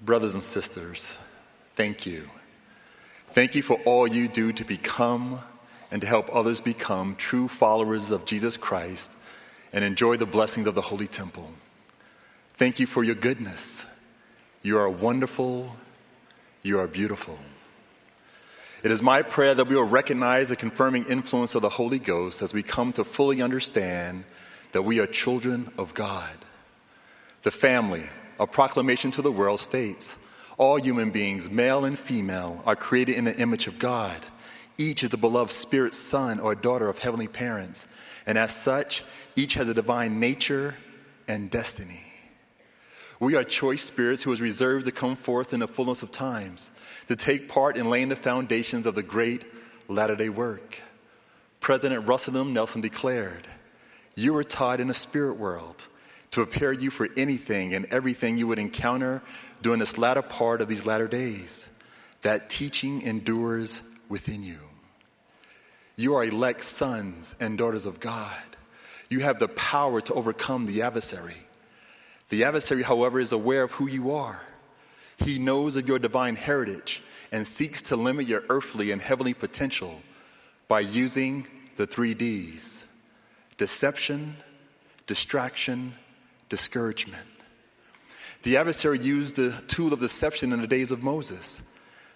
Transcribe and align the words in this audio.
Brothers 0.00 0.34
and 0.34 0.44
sisters, 0.44 1.16
thank 1.74 2.06
you. 2.06 2.30
Thank 3.32 3.54
you 3.54 3.62
for 3.62 3.80
all 3.84 4.06
you 4.06 4.28
do 4.28 4.52
to 4.52 4.64
become 4.64 5.40
and 5.90 6.00
to 6.00 6.06
help 6.06 6.34
others 6.34 6.60
become 6.60 7.16
true 7.16 7.48
followers 7.48 8.10
of 8.10 8.24
Jesus 8.24 8.56
Christ 8.56 9.12
and 9.72 9.84
enjoy 9.84 10.16
the 10.16 10.26
blessings 10.26 10.66
of 10.66 10.74
the 10.74 10.82
Holy 10.82 11.06
Temple. 11.06 11.52
Thank 12.54 12.78
you 12.78 12.86
for 12.86 13.02
your 13.02 13.14
goodness. 13.14 13.86
You 14.62 14.78
are 14.78 14.88
wonderful. 14.88 15.76
You 16.62 16.78
are 16.78 16.86
beautiful. 16.86 17.38
It 18.82 18.92
is 18.92 19.02
my 19.02 19.22
prayer 19.22 19.54
that 19.54 19.66
we 19.66 19.74
will 19.74 19.82
recognize 19.82 20.48
the 20.48 20.56
confirming 20.56 21.06
influence 21.06 21.54
of 21.54 21.62
the 21.62 21.68
Holy 21.68 21.98
Ghost 21.98 22.42
as 22.42 22.54
we 22.54 22.62
come 22.62 22.92
to 22.92 23.04
fully 23.04 23.42
understand 23.42 24.24
that 24.72 24.82
we 24.82 25.00
are 25.00 25.06
children 25.06 25.72
of 25.76 25.94
God. 25.94 26.38
The 27.42 27.50
family, 27.50 28.08
a 28.38 28.46
proclamation 28.46 29.10
to 29.12 29.22
the 29.22 29.32
world 29.32 29.60
states, 29.60 30.16
all 30.56 30.76
human 30.76 31.10
beings, 31.10 31.48
male 31.48 31.84
and 31.84 31.98
female, 31.98 32.62
are 32.66 32.76
created 32.76 33.16
in 33.16 33.24
the 33.24 33.38
image 33.38 33.66
of 33.66 33.78
God. 33.78 34.26
Each 34.76 35.02
is 35.02 35.12
a 35.12 35.16
beloved 35.16 35.52
spirit 35.52 35.94
son 35.94 36.40
or 36.40 36.54
daughter 36.54 36.88
of 36.88 36.98
heavenly 36.98 37.28
parents, 37.28 37.86
and 38.26 38.38
as 38.38 38.54
such, 38.54 39.02
each 39.36 39.54
has 39.54 39.68
a 39.68 39.74
divine 39.74 40.20
nature 40.20 40.76
and 41.26 41.50
destiny. 41.50 42.02
We 43.20 43.34
are 43.34 43.42
choice 43.42 43.82
spirits 43.82 44.22
who 44.22 44.32
is 44.32 44.40
reserved 44.40 44.84
to 44.84 44.92
come 44.92 45.16
forth 45.16 45.52
in 45.52 45.60
the 45.60 45.66
fullness 45.68 46.02
of 46.02 46.12
times, 46.12 46.70
to 47.08 47.16
take 47.16 47.48
part 47.48 47.76
in 47.76 47.90
laying 47.90 48.08
the 48.08 48.16
foundations 48.16 48.86
of 48.86 48.94
the 48.94 49.02
great 49.02 49.44
latter 49.88 50.14
day 50.14 50.28
work. 50.28 50.80
President 51.60 52.06
Russell 52.06 52.36
M. 52.36 52.52
Nelson 52.52 52.80
declared, 52.80 53.48
You 54.14 54.36
are 54.36 54.44
taught 54.44 54.80
in 54.80 54.86
the 54.86 54.94
spirit 54.94 55.36
world 55.36 55.86
to 56.30 56.44
prepare 56.44 56.72
you 56.72 56.90
for 56.90 57.08
anything 57.16 57.74
and 57.74 57.86
everything 57.86 58.38
you 58.38 58.46
would 58.46 58.58
encounter 58.58 59.22
during 59.62 59.80
this 59.80 59.98
latter 59.98 60.22
part 60.22 60.60
of 60.60 60.68
these 60.68 60.86
latter 60.86 61.08
days. 61.08 61.68
That 62.22 62.50
teaching 62.50 63.02
endures 63.02 63.80
within 64.08 64.42
you. 64.42 64.58
You 65.96 66.14
are 66.16 66.24
elect 66.24 66.64
sons 66.64 67.34
and 67.40 67.58
daughters 67.58 67.86
of 67.86 68.00
God. 68.00 68.42
You 69.08 69.20
have 69.20 69.38
the 69.38 69.48
power 69.48 70.00
to 70.02 70.14
overcome 70.14 70.66
the 70.66 70.82
adversary. 70.82 71.38
The 72.28 72.44
adversary, 72.44 72.82
however, 72.82 73.18
is 73.18 73.32
aware 73.32 73.62
of 73.62 73.72
who 73.72 73.88
you 73.88 74.12
are. 74.12 74.40
He 75.16 75.38
knows 75.38 75.76
of 75.76 75.88
your 75.88 75.98
divine 75.98 76.36
heritage 76.36 77.02
and 77.32 77.46
seeks 77.46 77.82
to 77.82 77.96
limit 77.96 78.26
your 78.26 78.44
earthly 78.48 78.90
and 78.90 79.02
heavenly 79.02 79.34
potential 79.34 80.00
by 80.68 80.80
using 80.80 81.46
the 81.76 81.86
three 81.86 82.14
D's 82.14 82.84
deception, 83.56 84.36
distraction, 85.06 85.94
discouragement. 86.48 87.26
The 88.42 88.56
adversary 88.56 88.98
used 88.98 89.36
the 89.36 89.52
tool 89.66 89.92
of 89.92 90.00
deception 90.00 90.52
in 90.52 90.60
the 90.60 90.66
days 90.66 90.90
of 90.90 91.02
Moses. 91.02 91.60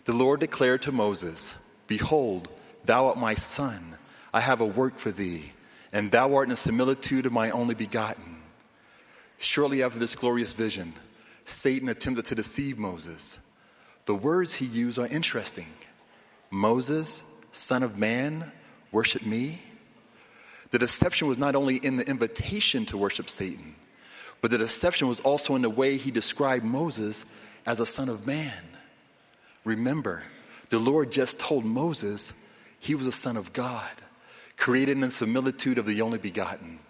The 0.04 0.12
Lord 0.12 0.40
declared 0.40 0.82
to 0.82 0.92
Moses, 0.92 1.54
Behold, 1.86 2.48
thou 2.84 3.06
art 3.06 3.18
my 3.18 3.34
son. 3.34 3.96
I 4.32 4.40
have 4.40 4.60
a 4.60 4.66
work 4.66 4.98
for 4.98 5.10
thee, 5.10 5.52
and 5.92 6.10
thou 6.10 6.34
art 6.34 6.46
in 6.46 6.50
the 6.50 6.56
similitude 6.56 7.26
of 7.26 7.32
my 7.32 7.50
only 7.50 7.74
begotten. 7.74 8.38
Shortly 9.38 9.82
after 9.82 9.98
this 9.98 10.14
glorious 10.14 10.52
vision, 10.52 10.94
Satan 11.44 11.88
attempted 11.88 12.26
to 12.26 12.34
deceive 12.34 12.78
Moses. 12.78 13.40
The 14.06 14.14
words 14.14 14.54
he 14.54 14.66
used 14.66 14.98
are 14.98 15.06
interesting. 15.06 15.72
Moses, 16.50 17.22
son 17.50 17.82
of 17.82 17.98
man, 17.98 18.52
worship 18.90 19.26
me. 19.26 19.62
The 20.70 20.78
deception 20.78 21.28
was 21.28 21.38
not 21.38 21.56
only 21.56 21.76
in 21.76 21.96
the 21.96 22.08
invitation 22.08 22.86
to 22.86 22.96
worship 22.96 23.28
Satan, 23.28 23.74
but 24.42 24.50
the 24.50 24.58
deception 24.58 25.08
was 25.08 25.20
also 25.20 25.54
in 25.54 25.62
the 25.62 25.70
way 25.70 25.96
he 25.96 26.10
described 26.10 26.64
Moses 26.64 27.24
as 27.64 27.80
a 27.80 27.86
son 27.86 28.08
of 28.08 28.26
man. 28.26 28.62
Remember, 29.64 30.24
the 30.68 30.80
Lord 30.80 31.12
just 31.12 31.38
told 31.38 31.64
Moses 31.64 32.32
he 32.80 32.96
was 32.96 33.06
a 33.06 33.12
son 33.12 33.36
of 33.36 33.52
God, 33.52 33.92
created 34.56 34.92
in 34.92 35.00
the 35.00 35.10
similitude 35.10 35.78
of 35.78 35.86
the 35.86 36.02
only 36.02 36.18
begotten. 36.18 36.80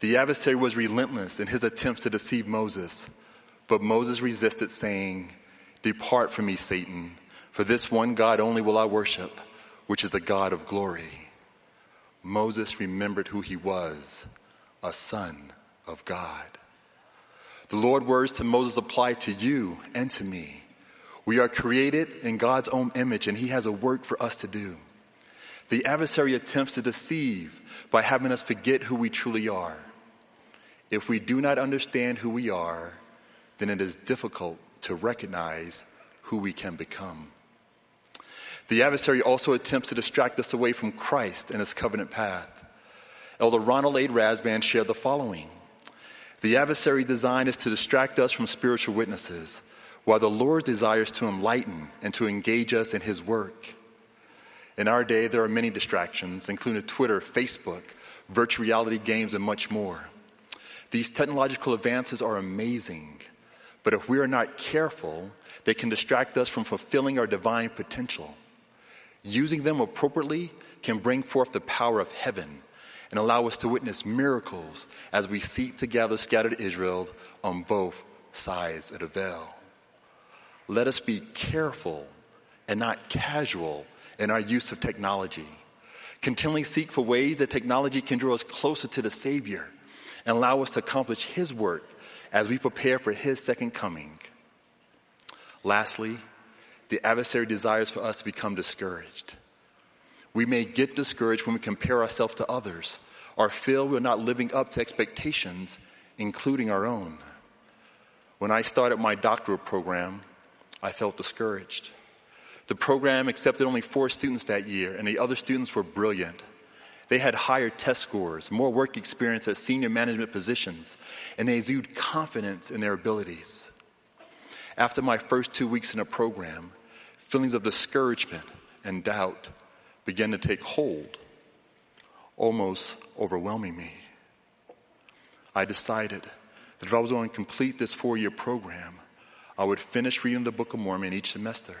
The 0.00 0.16
adversary 0.16 0.56
was 0.56 0.76
relentless 0.76 1.38
in 1.38 1.46
his 1.46 1.62
attempts 1.62 2.02
to 2.02 2.10
deceive 2.10 2.48
Moses, 2.48 3.08
but 3.68 3.80
Moses 3.80 4.20
resisted, 4.20 4.72
saying, 4.72 5.32
Depart 5.82 6.32
from 6.32 6.46
me, 6.46 6.56
Satan, 6.56 7.12
for 7.52 7.62
this 7.62 7.88
one 7.88 8.16
God 8.16 8.40
only 8.40 8.62
will 8.62 8.78
I 8.78 8.84
worship, 8.84 9.40
which 9.86 10.02
is 10.02 10.10
the 10.10 10.18
God 10.18 10.52
of 10.52 10.66
glory. 10.66 11.30
Moses 12.24 12.80
remembered 12.80 13.28
who 13.28 13.42
he 13.42 13.54
was, 13.54 14.26
a 14.82 14.92
son 14.92 15.52
of 15.86 16.04
God. 16.04 16.46
The 17.68 17.76
Lord's 17.76 18.06
words 18.06 18.32
to 18.32 18.44
Moses 18.44 18.76
apply 18.76 19.14
to 19.14 19.32
you 19.32 19.78
and 19.94 20.10
to 20.12 20.24
me. 20.24 20.62
We 21.24 21.38
are 21.38 21.48
created 21.48 22.08
in 22.22 22.36
God's 22.36 22.68
own 22.68 22.92
image 22.94 23.28
and 23.28 23.38
he 23.38 23.48
has 23.48 23.66
a 23.66 23.72
work 23.72 24.04
for 24.04 24.22
us 24.22 24.36
to 24.38 24.48
do. 24.48 24.76
The 25.68 25.86
adversary 25.86 26.34
attempts 26.34 26.74
to 26.74 26.82
deceive 26.82 27.60
by 27.90 28.02
having 28.02 28.32
us 28.32 28.42
forget 28.42 28.82
who 28.82 28.94
we 28.94 29.08
truly 29.08 29.48
are. 29.48 29.78
If 30.90 31.08
we 31.08 31.18
do 31.18 31.40
not 31.40 31.58
understand 31.58 32.18
who 32.18 32.28
we 32.28 32.50
are, 32.50 32.92
then 33.58 33.70
it 33.70 33.80
is 33.80 33.96
difficult 33.96 34.58
to 34.82 34.94
recognize 34.94 35.84
who 36.24 36.36
we 36.36 36.52
can 36.52 36.76
become. 36.76 37.28
The 38.68 38.82
adversary 38.82 39.22
also 39.22 39.52
attempts 39.52 39.88
to 39.88 39.94
distract 39.94 40.38
us 40.38 40.52
away 40.52 40.72
from 40.72 40.92
Christ 40.92 41.50
and 41.50 41.60
his 41.60 41.74
covenant 41.74 42.10
path. 42.10 42.48
Elder 43.40 43.58
Ronald 43.58 43.96
A. 43.96 44.08
Rasband 44.08 44.62
shared 44.62 44.86
the 44.86 44.94
following. 44.94 45.48
The 46.42 46.56
adversary 46.56 47.04
design 47.04 47.46
is 47.46 47.56
to 47.58 47.70
distract 47.70 48.18
us 48.18 48.32
from 48.32 48.48
spiritual 48.48 48.96
witnesses, 48.96 49.62
while 50.04 50.18
the 50.18 50.28
Lord 50.28 50.64
desires 50.64 51.12
to 51.12 51.28
enlighten 51.28 51.90
and 52.02 52.12
to 52.14 52.26
engage 52.26 52.74
us 52.74 52.94
in 52.94 53.00
his 53.00 53.22
work. 53.22 53.74
In 54.76 54.88
our 54.88 55.04
day, 55.04 55.28
there 55.28 55.44
are 55.44 55.48
many 55.48 55.70
distractions, 55.70 56.48
including 56.48 56.82
Twitter, 56.82 57.20
Facebook, 57.20 57.82
virtual 58.28 58.64
reality 58.64 58.98
games, 58.98 59.34
and 59.34 59.44
much 59.44 59.70
more. 59.70 60.08
These 60.90 61.10
technological 61.10 61.74
advances 61.74 62.20
are 62.20 62.36
amazing, 62.36 63.20
but 63.84 63.94
if 63.94 64.08
we 64.08 64.18
are 64.18 64.26
not 64.26 64.56
careful, 64.56 65.30
they 65.62 65.74
can 65.74 65.90
distract 65.90 66.36
us 66.36 66.48
from 66.48 66.64
fulfilling 66.64 67.20
our 67.20 67.26
divine 67.28 67.68
potential. 67.68 68.34
Using 69.22 69.62
them 69.62 69.80
appropriately 69.80 70.50
can 70.82 70.98
bring 70.98 71.22
forth 71.22 71.52
the 71.52 71.60
power 71.60 72.00
of 72.00 72.10
heaven 72.10 72.62
and 73.12 73.20
allow 73.20 73.46
us 73.46 73.58
to 73.58 73.68
witness 73.68 74.04
miracles 74.06 74.86
as 75.12 75.28
we 75.28 75.38
seek 75.38 75.76
to 75.76 75.86
gather 75.86 76.16
scattered 76.16 76.60
Israel 76.60 77.08
on 77.44 77.62
both 77.62 78.02
sides 78.32 78.90
of 78.90 79.00
the 79.00 79.06
veil. 79.06 79.54
Let 80.66 80.88
us 80.88 80.98
be 80.98 81.20
careful 81.20 82.06
and 82.66 82.80
not 82.80 83.10
casual 83.10 83.84
in 84.18 84.30
our 84.30 84.40
use 84.40 84.72
of 84.72 84.80
technology. 84.80 85.46
Continually 86.22 86.64
seek 86.64 86.90
for 86.90 87.04
ways 87.04 87.36
that 87.36 87.50
technology 87.50 88.00
can 88.00 88.18
draw 88.18 88.34
us 88.34 88.42
closer 88.42 88.88
to 88.88 89.02
the 89.02 89.10
Savior 89.10 89.68
and 90.24 90.36
allow 90.36 90.62
us 90.62 90.70
to 90.70 90.78
accomplish 90.78 91.24
His 91.24 91.52
work 91.52 91.86
as 92.32 92.48
we 92.48 92.58
prepare 92.58 92.98
for 92.98 93.12
His 93.12 93.44
second 93.44 93.74
coming. 93.74 94.18
Lastly, 95.62 96.16
the 96.88 97.04
adversary 97.04 97.44
desires 97.44 97.90
for 97.90 98.02
us 98.02 98.18
to 98.18 98.24
become 98.24 98.54
discouraged. 98.54 99.34
We 100.34 100.46
may 100.46 100.64
get 100.64 100.96
discouraged 100.96 101.46
when 101.46 101.54
we 101.54 101.60
compare 101.60 102.02
ourselves 102.02 102.34
to 102.34 102.50
others 102.50 102.98
or 103.36 103.50
feel 103.50 103.86
we're 103.86 104.00
not 104.00 104.18
living 104.18 104.52
up 104.54 104.70
to 104.70 104.80
expectations, 104.80 105.78
including 106.18 106.70
our 106.70 106.86
own. 106.86 107.18
When 108.38 108.50
I 108.50 108.62
started 108.62 108.98
my 108.98 109.14
doctorate 109.14 109.64
program, 109.64 110.22
I 110.82 110.92
felt 110.92 111.16
discouraged. 111.16 111.90
The 112.66 112.74
program 112.74 113.28
accepted 113.28 113.66
only 113.66 113.80
four 113.80 114.08
students 114.08 114.44
that 114.44 114.68
year, 114.68 114.94
and 114.94 115.06
the 115.06 115.18
other 115.18 115.36
students 115.36 115.74
were 115.74 115.82
brilliant. 115.82 116.42
They 117.08 117.18
had 117.18 117.34
higher 117.34 117.70
test 117.70 118.00
scores, 118.00 118.50
more 118.50 118.70
work 118.70 118.96
experience 118.96 119.46
at 119.48 119.56
senior 119.56 119.90
management 119.90 120.32
positions, 120.32 120.96
and 121.36 121.48
they 121.48 121.58
exuded 121.58 121.94
confidence 121.94 122.70
in 122.70 122.80
their 122.80 122.94
abilities. 122.94 123.70
After 124.76 125.02
my 125.02 125.18
first 125.18 125.52
two 125.52 125.68
weeks 125.68 125.92
in 125.92 126.00
a 126.00 126.04
program, 126.04 126.72
feelings 127.18 127.54
of 127.54 127.62
discouragement 127.62 128.44
and 128.84 129.04
doubt 129.04 129.48
began 130.04 130.30
to 130.32 130.38
take 130.38 130.62
hold, 130.62 131.18
almost 132.36 132.96
overwhelming 133.18 133.76
me. 133.76 133.92
I 135.54 135.64
decided 135.64 136.22
that 136.22 136.86
if 136.86 136.94
I 136.94 136.98
was 136.98 137.10
going 137.10 137.28
to 137.28 137.34
complete 137.34 137.78
this 137.78 137.94
four 137.94 138.16
year 138.16 138.30
program, 138.30 138.94
I 139.58 139.64
would 139.64 139.80
finish 139.80 140.24
reading 140.24 140.44
the 140.44 140.52
Book 140.52 140.74
of 140.74 140.80
Mormon 140.80 141.12
each 141.12 141.32
semester. 141.32 141.76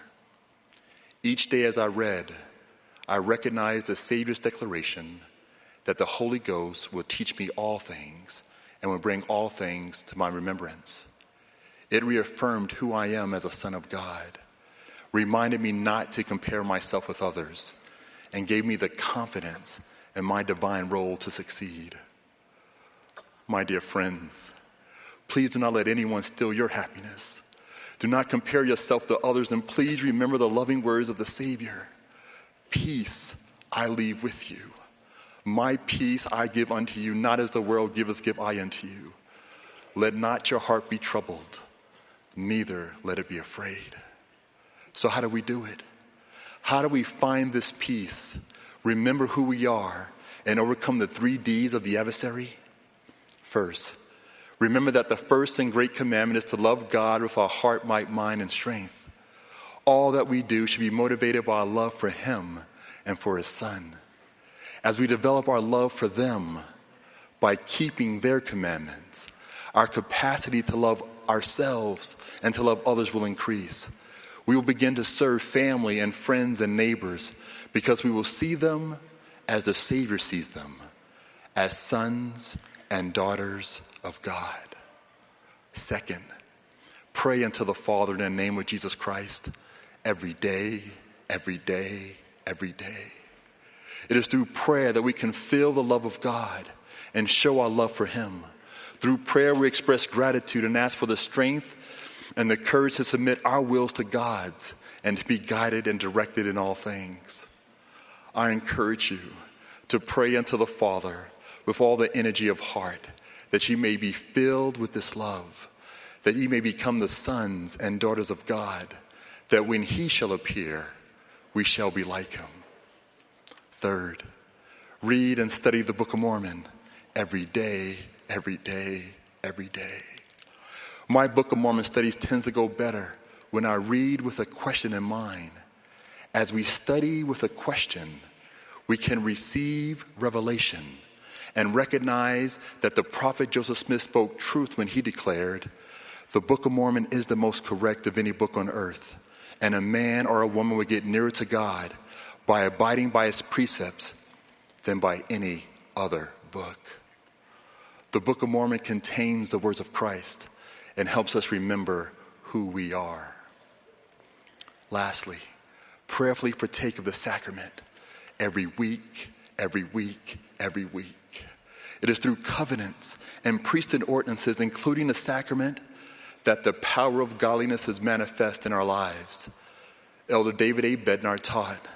Each 1.22 1.48
day 1.48 1.64
as 1.64 1.78
I 1.78 1.86
read, 1.86 2.32
I 3.08 3.16
recognized 3.16 3.86
the 3.86 3.96
Savior's 3.96 4.38
declaration 4.38 5.20
that 5.84 5.98
the 5.98 6.04
Holy 6.04 6.38
Ghost 6.38 6.92
will 6.92 7.02
teach 7.02 7.38
me 7.38 7.48
all 7.50 7.78
things 7.78 8.42
and 8.80 8.90
will 8.90 8.98
bring 8.98 9.22
all 9.22 9.48
things 9.48 10.02
to 10.04 10.18
my 10.18 10.28
remembrance. 10.28 11.06
It 11.90 12.04
reaffirmed 12.04 12.72
who 12.72 12.92
I 12.92 13.08
am 13.08 13.34
as 13.34 13.44
a 13.44 13.50
son 13.50 13.74
of 13.74 13.88
God, 13.88 14.38
reminded 15.12 15.60
me 15.60 15.72
not 15.72 16.12
to 16.12 16.24
compare 16.24 16.64
myself 16.64 17.08
with 17.08 17.22
others, 17.22 17.74
and 18.32 18.46
gave 18.46 18.64
me 18.64 18.76
the 18.76 18.88
confidence 18.88 19.80
in 20.14 20.24
my 20.24 20.42
divine 20.42 20.88
role 20.88 21.16
to 21.18 21.30
succeed. 21.30 21.94
My 23.46 23.64
dear 23.64 23.80
friends, 23.80 24.52
please 25.28 25.50
do 25.50 25.58
not 25.58 25.72
let 25.72 25.88
anyone 25.88 26.22
steal 26.22 26.52
your 26.52 26.68
happiness. 26.68 27.42
Do 27.98 28.08
not 28.08 28.28
compare 28.28 28.64
yourself 28.64 29.06
to 29.06 29.18
others, 29.18 29.52
and 29.52 29.66
please 29.66 30.02
remember 30.02 30.38
the 30.38 30.48
loving 30.48 30.82
words 30.82 31.08
of 31.08 31.18
the 31.18 31.26
Savior 31.26 31.88
Peace 32.70 33.36
I 33.70 33.86
leave 33.86 34.22
with 34.22 34.50
you. 34.50 34.72
My 35.44 35.76
peace 35.76 36.26
I 36.32 36.46
give 36.46 36.72
unto 36.72 37.00
you, 37.00 37.14
not 37.14 37.38
as 37.38 37.50
the 37.50 37.60
world 37.60 37.94
giveth, 37.94 38.22
give 38.22 38.40
I 38.40 38.60
unto 38.60 38.86
you. 38.86 39.12
Let 39.94 40.14
not 40.14 40.50
your 40.50 40.60
heart 40.60 40.88
be 40.88 40.98
troubled, 40.98 41.60
neither 42.34 42.92
let 43.02 43.18
it 43.18 43.28
be 43.28 43.38
afraid. 43.38 43.96
So, 44.94 45.08
how 45.08 45.20
do 45.20 45.28
we 45.28 45.42
do 45.42 45.64
it? 45.64 45.82
How 46.62 46.80
do 46.80 46.88
we 46.88 47.02
find 47.02 47.52
this 47.52 47.72
peace, 47.78 48.38
remember 48.82 49.26
who 49.26 49.42
we 49.42 49.66
are, 49.66 50.08
and 50.46 50.58
overcome 50.58 50.98
the 50.98 51.06
three 51.06 51.36
D's 51.36 51.74
of 51.74 51.82
the 51.82 51.98
adversary? 51.98 52.56
First, 53.42 53.96
remember 54.58 54.92
that 54.92 55.08
the 55.08 55.16
first 55.16 55.58
and 55.58 55.72
great 55.72 55.94
commandment 55.94 56.38
is 56.38 56.50
to 56.50 56.56
love 56.56 56.88
God 56.88 57.20
with 57.20 57.36
our 57.36 57.48
heart, 57.48 57.84
might, 57.84 58.10
mind, 58.10 58.40
and 58.40 58.50
strength. 58.50 59.10
All 59.84 60.12
that 60.12 60.28
we 60.28 60.42
do 60.42 60.66
should 60.66 60.80
be 60.80 60.88
motivated 60.88 61.44
by 61.44 61.58
our 61.58 61.66
love 61.66 61.92
for 61.92 62.08
Him 62.08 62.60
and 63.04 63.18
for 63.18 63.36
His 63.36 63.48
Son. 63.48 63.96
As 64.84 64.98
we 64.98 65.06
develop 65.06 65.48
our 65.48 65.60
love 65.60 65.92
for 65.92 66.08
them 66.08 66.60
by 67.40 67.56
keeping 67.56 68.20
their 68.20 68.40
commandments, 68.40 69.26
our 69.74 69.88
capacity 69.88 70.62
to 70.62 70.76
love 70.76 71.02
ourselves 71.28 72.16
and 72.42 72.54
to 72.54 72.62
love 72.62 72.86
others 72.86 73.12
will 73.12 73.24
increase. 73.24 73.90
We 74.46 74.54
will 74.54 74.62
begin 74.62 74.96
to 74.96 75.04
serve 75.04 75.42
family 75.42 76.00
and 76.00 76.14
friends 76.14 76.60
and 76.60 76.76
neighbors 76.76 77.32
because 77.72 78.02
we 78.02 78.10
will 78.10 78.24
see 78.24 78.54
them 78.54 78.96
as 79.48 79.64
the 79.64 79.74
Savior 79.74 80.18
sees 80.18 80.50
them, 80.50 80.76
as 81.54 81.78
sons 81.78 82.56
and 82.90 83.12
daughters 83.12 83.80
of 84.02 84.20
God. 84.22 84.76
Second, 85.72 86.24
pray 87.12 87.44
unto 87.44 87.64
the 87.64 87.74
Father 87.74 88.12
in 88.12 88.18
the 88.18 88.30
name 88.30 88.58
of 88.58 88.66
Jesus 88.66 88.94
Christ 88.94 89.50
every 90.04 90.34
day, 90.34 90.84
every 91.30 91.58
day, 91.58 92.16
every 92.46 92.72
day. 92.72 93.12
It 94.08 94.16
is 94.16 94.26
through 94.26 94.46
prayer 94.46 94.92
that 94.92 95.02
we 95.02 95.12
can 95.12 95.32
feel 95.32 95.72
the 95.72 95.82
love 95.82 96.04
of 96.04 96.20
God 96.20 96.68
and 97.14 97.28
show 97.28 97.60
our 97.60 97.68
love 97.68 97.92
for 97.92 98.06
Him. 98.06 98.44
Through 98.98 99.18
prayer, 99.18 99.54
we 99.54 99.66
express 99.66 100.06
gratitude 100.06 100.64
and 100.64 100.76
ask 100.76 100.96
for 100.96 101.06
the 101.06 101.16
strength 101.16 101.76
and 102.36 102.50
the 102.50 102.56
courage 102.56 102.96
to 102.96 103.04
submit 103.04 103.40
our 103.44 103.60
wills 103.60 103.92
to 103.94 104.04
God's 104.04 104.74
and 105.04 105.18
to 105.18 105.24
be 105.24 105.38
guided 105.38 105.86
and 105.86 105.98
directed 105.98 106.46
in 106.46 106.56
all 106.56 106.74
things. 106.74 107.46
I 108.34 108.50
encourage 108.50 109.10
you 109.10 109.20
to 109.88 110.00
pray 110.00 110.36
unto 110.36 110.56
the 110.56 110.66
Father 110.66 111.28
with 111.66 111.80
all 111.80 111.96
the 111.96 112.14
energy 112.16 112.48
of 112.48 112.60
heart 112.60 113.06
that 113.50 113.68
you 113.68 113.76
may 113.76 113.96
be 113.96 114.12
filled 114.12 114.78
with 114.78 114.92
this 114.92 115.14
love, 115.14 115.68
that 116.22 116.34
you 116.34 116.48
may 116.48 116.60
become 116.60 116.98
the 116.98 117.08
sons 117.08 117.76
and 117.76 118.00
daughters 118.00 118.30
of 118.30 118.46
God, 118.46 118.96
that 119.50 119.66
when 119.66 119.82
He 119.82 120.08
shall 120.08 120.32
appear, 120.32 120.88
we 121.52 121.62
shall 121.62 121.90
be 121.90 122.02
like 122.02 122.32
Him. 122.32 122.48
Third, 123.72 124.22
read 125.02 125.38
and 125.38 125.52
study 125.52 125.82
the 125.82 125.92
Book 125.92 126.14
of 126.14 126.20
Mormon 126.20 126.66
every 127.14 127.44
day, 127.44 127.98
every 128.28 128.56
day, 128.56 129.14
every 129.44 129.68
day. 129.68 130.02
My 131.12 131.28
Book 131.28 131.52
of 131.52 131.58
Mormon 131.58 131.84
studies 131.84 132.16
tends 132.16 132.44
to 132.44 132.50
go 132.50 132.68
better 132.68 133.12
when 133.50 133.66
I 133.66 133.74
read 133.74 134.22
with 134.22 134.38
a 134.38 134.46
question 134.46 134.94
in 134.94 135.02
mind. 135.02 135.50
As 136.32 136.54
we 136.54 136.62
study 136.62 137.22
with 137.22 137.42
a 137.42 137.50
question, 137.50 138.22
we 138.86 138.96
can 138.96 139.22
receive 139.22 140.06
revelation 140.18 140.96
and 141.54 141.74
recognize 141.74 142.58
that 142.80 142.94
the 142.94 143.02
prophet 143.02 143.50
Joseph 143.50 143.76
Smith 143.76 144.00
spoke 144.00 144.38
truth 144.38 144.78
when 144.78 144.88
he 144.88 145.02
declared, 145.02 145.70
The 146.32 146.40
Book 146.40 146.64
of 146.64 146.72
Mormon 146.72 147.08
is 147.10 147.26
the 147.26 147.36
most 147.36 147.62
correct 147.62 148.06
of 148.06 148.16
any 148.16 148.32
book 148.32 148.56
on 148.56 148.70
earth, 148.70 149.16
and 149.60 149.74
a 149.74 149.82
man 149.82 150.24
or 150.24 150.40
a 150.40 150.46
woman 150.46 150.78
would 150.78 150.88
get 150.88 151.04
nearer 151.04 151.30
to 151.32 151.44
God 151.44 151.92
by 152.46 152.62
abiding 152.62 153.10
by 153.10 153.26
its 153.26 153.42
precepts 153.42 154.14
than 154.84 154.98
by 154.98 155.24
any 155.28 155.66
other 155.94 156.30
book. 156.50 157.00
The 158.12 158.20
Book 158.20 158.40
of 158.40 158.48
Mormon 158.48 158.78
contains 158.78 159.50
the 159.50 159.58
words 159.58 159.78
of 159.78 159.92
Christ 159.92 160.48
and 160.96 161.08
helps 161.08 161.34
us 161.36 161.52
remember 161.52 162.12
who 162.44 162.66
we 162.66 162.92
are. 162.92 163.34
Lastly, 164.90 165.38
prayerfully 166.06 166.52
partake 166.52 166.98
of 166.98 167.04
the 167.04 167.12
sacrament 167.12 167.80
every 168.38 168.66
week, 168.66 169.32
every 169.58 169.84
week, 169.84 170.38
every 170.60 170.84
week. 170.84 171.46
It 172.02 172.10
is 172.10 172.18
through 172.18 172.36
covenants 172.36 173.16
and 173.44 173.62
priesthood 173.62 174.04
ordinances, 174.06 174.60
including 174.60 175.06
the 175.06 175.14
sacrament, 175.14 175.80
that 176.44 176.64
the 176.64 176.72
power 176.72 177.20
of 177.20 177.38
godliness 177.38 177.88
is 177.88 178.00
manifest 178.00 178.66
in 178.66 178.72
our 178.72 178.84
lives. 178.84 179.48
Elder 180.28 180.52
David 180.52 180.84
A. 180.84 180.96
Bednar 180.96 181.38
taught 181.40 181.86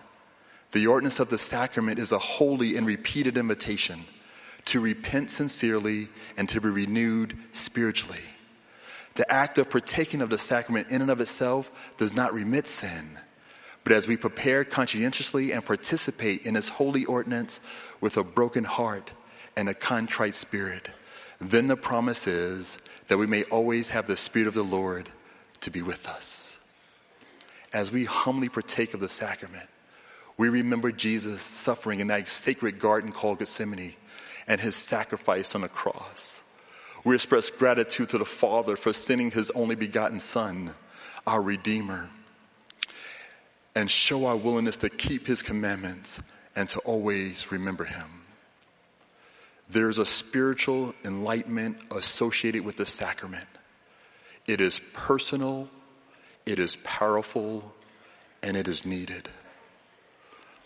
the 0.73 0.87
ordinance 0.87 1.21
of 1.21 1.29
the 1.29 1.39
sacrament 1.39 1.99
is 1.99 2.13
a 2.13 2.19
holy 2.19 2.77
and 2.77 2.87
repeated 2.87 3.39
invitation 3.39 4.05
to 4.67 4.81
repent 4.81 5.31
sincerely 5.31 6.09
and 6.37 6.49
to 6.49 6.61
be 6.61 6.69
renewed 6.69 7.37
spiritually. 7.53 8.21
The 9.17 9.31
act 9.33 9.59
of 9.59 9.71
partaking 9.71 10.21
of 10.21 10.31
the 10.31 10.39
sacrament 10.39 10.89
in 10.91 11.03
and 11.03 11.11
of 11.11 11.21
itself 11.21 11.71
does 11.97 12.15
not 12.15 12.35
remit 12.35 12.69
sin. 12.69 13.19
But 13.83 13.93
as 13.93 14.07
we 14.07 14.17
prepare 14.17 14.65
conscientiously 14.65 15.53
and 15.53 15.65
participate 15.65 16.45
in 16.45 16.55
this 16.55 16.69
holy 16.69 17.05
ordinance 17.05 17.61
with 18.01 18.17
a 18.17 18.25
broken 18.25 18.65
heart 18.65 19.13
and 19.57 19.69
a 19.69 19.75
contrite 19.75 20.35
spirit, 20.35 20.91
then 21.41 21.67
the 21.67 21.77
promise 21.77 22.27
is 22.27 22.79
that 23.09 23.19
we 23.19 23.27
may 23.27 23.45
always 23.45 23.91
have 23.91 24.07
the 24.07 24.17
Spirit 24.17 24.49
of 24.49 24.55
the 24.55 24.65
Lord 24.65 25.09
to 25.61 25.71
be 25.71 25.83
with 25.83 26.07
us. 26.07 26.59
As 27.73 27.91
we 27.91 28.05
humbly 28.05 28.49
partake 28.49 28.95
of 28.95 29.01
the 29.01 29.09
sacrament, 29.09 29.69
we 30.37 30.49
remember 30.49 30.93
Jesus 30.93 31.43
suffering 31.43 32.01
in 32.01 32.09
that 32.09 32.29
sacred 32.29 32.79
garden 32.79 33.13
called 33.13 33.39
Gethsemane 33.39 33.95
and 34.47 34.61
his 34.61 34.77
sacrifice 34.77 35.55
on 35.55 35.63
the 35.63 35.69
cross. 35.69 36.43
We 37.07 37.15
express 37.15 37.51
gratitude 37.51 38.09
to 38.09 38.19
the 38.19 38.25
Father 38.25 38.75
for 38.75 38.93
sending 38.93 39.31
his 39.31 39.53
only 39.53 39.77
begotten 39.77 40.19
Son, 40.19 40.75
our 41.25 41.41
Redeemer, 41.41 42.11
and 43.77 43.89
show 43.89 44.27
our 44.27 44.37
willingness 44.37 44.79
to 44.79 44.91
keep 44.91 45.29
his 45.29 45.41
commandments 45.41 46.21
and 46.57 46.69
to 46.71 46.81
always 46.81 47.53
remember 47.53 47.85
him. 47.85 48.25
There's 49.71 49.99
a 50.01 50.05
spiritual 50.05 50.97
enlightenment 51.05 51.79
associated 51.93 52.65
with 52.65 52.77
the 52.77 52.87
sacrament. 52.87 53.47
It 54.49 54.61
is 54.61 54.81
personal, 54.93 55.69
it 56.45 56.59
is 56.59 56.75
powerful, 56.83 57.73
and 58.43 58.57
it 58.57 58.67
is 58.67 58.85
needed. 58.85 59.29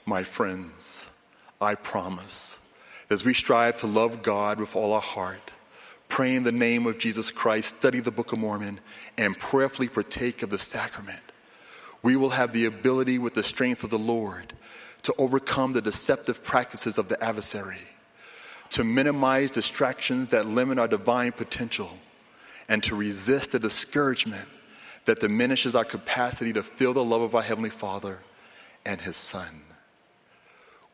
My 0.06 0.22
friends, 0.24 1.06
I 1.60 1.74
promise, 1.74 2.58
as 3.10 3.26
we 3.26 3.34
strive 3.34 3.76
to 3.76 3.86
love 3.86 4.22
God 4.22 4.58
with 4.58 4.74
all 4.74 4.94
our 4.94 5.02
heart, 5.02 5.50
pray 6.10 6.34
in 6.34 6.42
the 6.42 6.52
name 6.52 6.86
of 6.86 6.98
Jesus 6.98 7.30
Christ, 7.30 7.76
study 7.76 8.00
the 8.00 8.10
Book 8.10 8.32
of 8.32 8.38
Mormon, 8.38 8.80
and 9.16 9.38
prayerfully 9.38 9.88
partake 9.88 10.42
of 10.42 10.50
the 10.50 10.58
sacrament, 10.58 11.22
we 12.02 12.16
will 12.16 12.30
have 12.30 12.52
the 12.52 12.66
ability 12.66 13.18
with 13.18 13.34
the 13.34 13.42
strength 13.42 13.84
of 13.84 13.90
the 13.90 13.98
Lord 13.98 14.52
to 15.02 15.14
overcome 15.16 15.72
the 15.72 15.80
deceptive 15.80 16.42
practices 16.42 16.98
of 16.98 17.08
the 17.08 17.22
adversary, 17.22 17.88
to 18.70 18.84
minimize 18.84 19.50
distractions 19.50 20.28
that 20.28 20.46
limit 20.46 20.78
our 20.78 20.88
divine 20.88 21.32
potential, 21.32 21.96
and 22.68 22.82
to 22.82 22.94
resist 22.94 23.52
the 23.52 23.58
discouragement 23.58 24.48
that 25.06 25.20
diminishes 25.20 25.74
our 25.74 25.84
capacity 25.84 26.52
to 26.52 26.62
feel 26.62 26.92
the 26.92 27.04
love 27.04 27.22
of 27.22 27.34
our 27.34 27.42
Heavenly 27.42 27.70
Father 27.70 28.18
and 28.84 29.00
His 29.00 29.16
Son. 29.16 29.62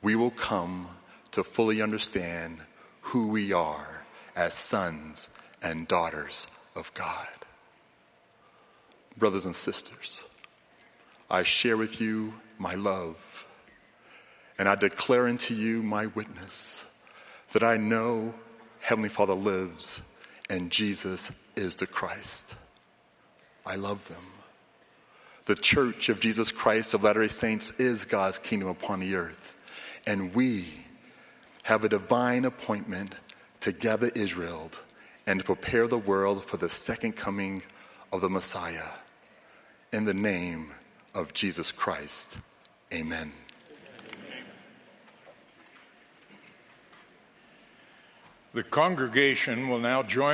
We 0.03 0.15
will 0.15 0.31
come 0.31 0.89
to 1.33 1.43
fully 1.43 1.83
understand 1.83 2.59
who 3.01 3.29
we 3.29 3.53
are 3.53 3.96
as 4.37 4.55
sons 4.55 5.29
and 5.63 5.89
daughters 5.89 6.47
of 6.77 6.93
God. 6.95 7.27
Brothers 9.17 9.47
and 9.47 9.57
sisters, 9.57 10.23
I 11.31 11.43
share 11.43 11.77
with 11.77 12.01
you 12.01 12.35
my 12.59 12.75
love, 12.75 13.47
and 14.59 14.69
I 14.69 14.75
declare 14.75 15.27
unto 15.27 15.55
you 15.55 15.83
my 15.83 16.07
witness 16.07 16.85
that 17.53 17.65
I 17.65 17.79
know 17.79 18.35
Heavenly 18.81 19.09
Father 19.09 19.35
lives 19.35 20.03
and 20.49 20.71
Jesus 20.71 21.33
is 21.57 21.77
the 21.77 21.87
Christ. 21.87 22.55
I 23.65 23.77
love 23.77 24.07
them. 24.09 24.23
The 25.47 25.57
Church 25.57 26.09
of 26.09 26.21
Jesus 26.21 26.53
Christ 26.53 26.95
of 26.95 27.05
Latter 27.05 27.23
day 27.23 27.29
Saints 27.29 27.71
is 27.79 28.05
God's 28.05 28.39
kingdom 28.39 28.69
upon 28.69 29.01
the 29.01 29.15
earth. 29.17 29.57
And 30.07 30.35
we 30.35 30.85
have 31.65 31.85
a 31.85 31.89
divine 31.89 32.45
appointment 32.45 33.15
to 33.67 33.73
gather 33.73 34.13
Israel 34.15 34.71
and 35.27 35.45
prepare 35.45 35.89
the 35.89 35.99
world 35.99 36.45
for 36.45 36.57
the 36.57 36.69
second 36.69 37.15
coming 37.17 37.65
of 38.13 38.21
the 38.21 38.31
Messiah. 38.31 38.91
In 39.93 40.05
the 40.05 40.15
name 40.15 40.71
of 41.13 41.35
Jesus 41.35 41.73
Christ, 41.73 42.39
amen. 42.95 43.33
The 48.55 48.63
congregation 48.63 49.69
will 49.69 49.81
now 49.81 50.05
join. 50.05 50.25